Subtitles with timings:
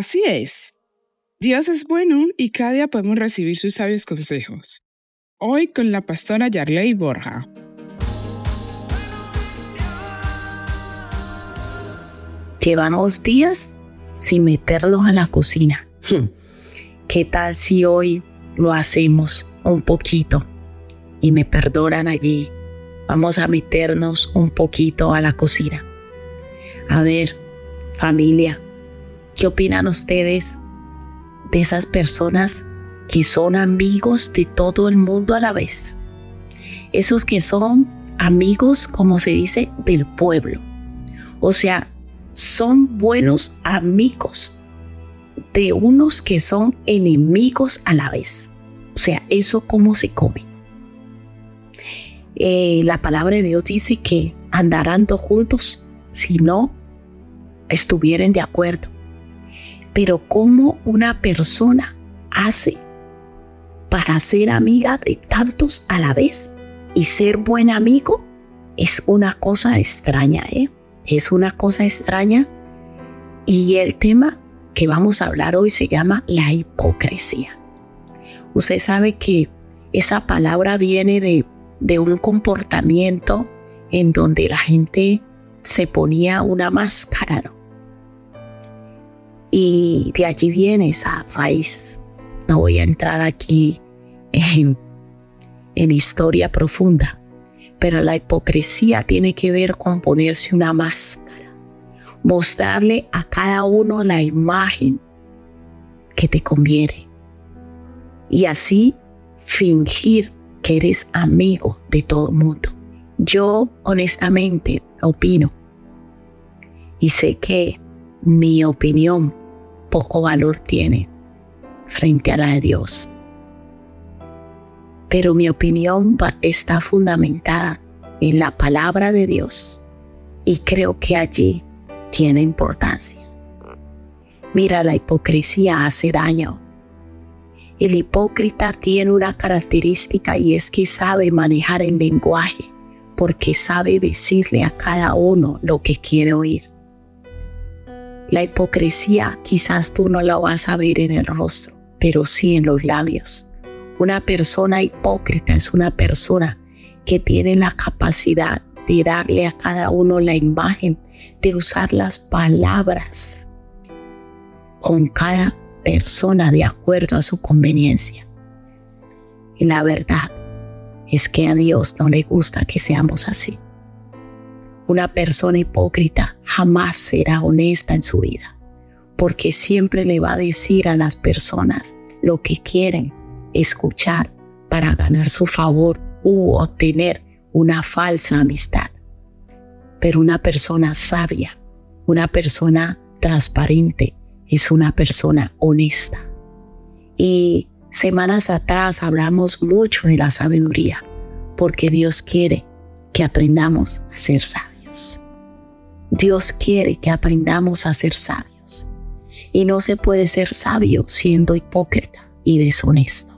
[0.00, 0.72] Así es.
[1.40, 4.82] Dios es bueno y cada día podemos recibir sus sabios consejos.
[5.36, 7.46] Hoy con la pastora Yarley Borja.
[12.60, 13.70] Llevamos días
[14.16, 15.86] sin meterlos a la cocina.
[16.08, 16.28] Hmm.
[17.08, 18.22] ¿Qué tal si hoy
[18.56, 20.49] lo hacemos un poquito?
[21.20, 22.50] Y me perdonan allí.
[23.08, 25.84] Vamos a meternos un poquito a la cocina.
[26.88, 27.36] A ver,
[27.94, 28.60] familia,
[29.34, 30.56] ¿qué opinan ustedes
[31.50, 32.64] de esas personas
[33.08, 35.96] que son amigos de todo el mundo a la vez?
[36.92, 40.60] Esos que son amigos, como se dice, del pueblo.
[41.40, 41.86] O sea,
[42.32, 44.62] son buenos amigos
[45.52, 48.50] de unos que son enemigos a la vez.
[48.94, 50.49] O sea, eso cómo se come.
[52.42, 56.70] Eh, la palabra de Dios dice que andarán dos juntos si no
[57.68, 58.88] estuvieran de acuerdo.
[59.92, 61.94] Pero cómo una persona
[62.30, 62.78] hace
[63.90, 66.54] para ser amiga de tantos a la vez
[66.94, 68.24] y ser buen amigo
[68.78, 70.70] es una cosa extraña, ¿eh?
[71.06, 72.48] Es una cosa extraña.
[73.44, 74.40] Y el tema
[74.72, 77.58] que vamos a hablar hoy se llama la hipocresía.
[78.54, 79.50] Usted sabe que
[79.92, 81.44] esa palabra viene de,
[81.80, 83.48] de un comportamiento
[83.90, 85.22] en donde la gente
[85.62, 87.60] se ponía una máscara, ¿no?
[89.50, 91.98] Y de allí viene esa raíz.
[92.46, 93.80] No voy a entrar aquí
[94.32, 94.78] en,
[95.74, 97.20] en historia profunda,
[97.78, 101.52] pero la hipocresía tiene que ver con ponerse una máscara,
[102.22, 105.00] mostrarle a cada uno la imagen
[106.14, 107.08] que te conviene
[108.28, 108.94] y así
[109.38, 112.70] fingir que eres amigo de todo mundo.
[113.18, 115.52] Yo honestamente opino
[116.98, 117.80] y sé que
[118.22, 119.34] mi opinión
[119.90, 121.08] poco valor tiene
[121.86, 123.20] frente a la de Dios
[125.10, 127.80] pero mi opinión está fundamentada
[128.20, 129.84] en la palabra de Dios
[130.44, 131.64] y creo que allí
[132.12, 133.20] tiene importancia.
[134.54, 136.60] Mira, la hipocresía hace daño.
[137.80, 142.64] El hipócrita tiene una característica y es que sabe manejar el lenguaje
[143.16, 146.70] porque sabe decirle a cada uno lo que quiere oír.
[148.30, 152.64] La hipocresía quizás tú no la vas a ver en el rostro, pero sí en
[152.64, 153.50] los labios
[154.00, 156.58] una persona hipócrita es una persona
[157.04, 160.98] que tiene la capacidad de darle a cada uno la imagen,
[161.42, 163.46] de usar las palabras
[164.80, 168.26] con cada persona de acuerdo a su conveniencia.
[169.56, 170.30] Y la verdad
[171.08, 173.58] es que a Dios no le gusta que seamos así.
[174.86, 178.58] Una persona hipócrita jamás será honesta en su vida,
[179.16, 183.12] porque siempre le va a decir a las personas lo que quieren
[183.54, 184.32] escuchar
[184.68, 188.90] para ganar su favor u obtener una falsa amistad.
[190.00, 191.58] Pero una persona sabia,
[192.06, 194.14] una persona transparente,
[194.50, 196.18] es una persona honesta.
[197.16, 201.04] Y semanas atrás hablamos mucho de la sabiduría,
[201.56, 202.66] porque Dios quiere
[203.12, 205.20] que aprendamos a ser sabios.
[206.10, 208.90] Dios quiere que aprendamos a ser sabios.
[209.52, 213.34] Y no se puede ser sabio siendo hipócrita y deshonesto.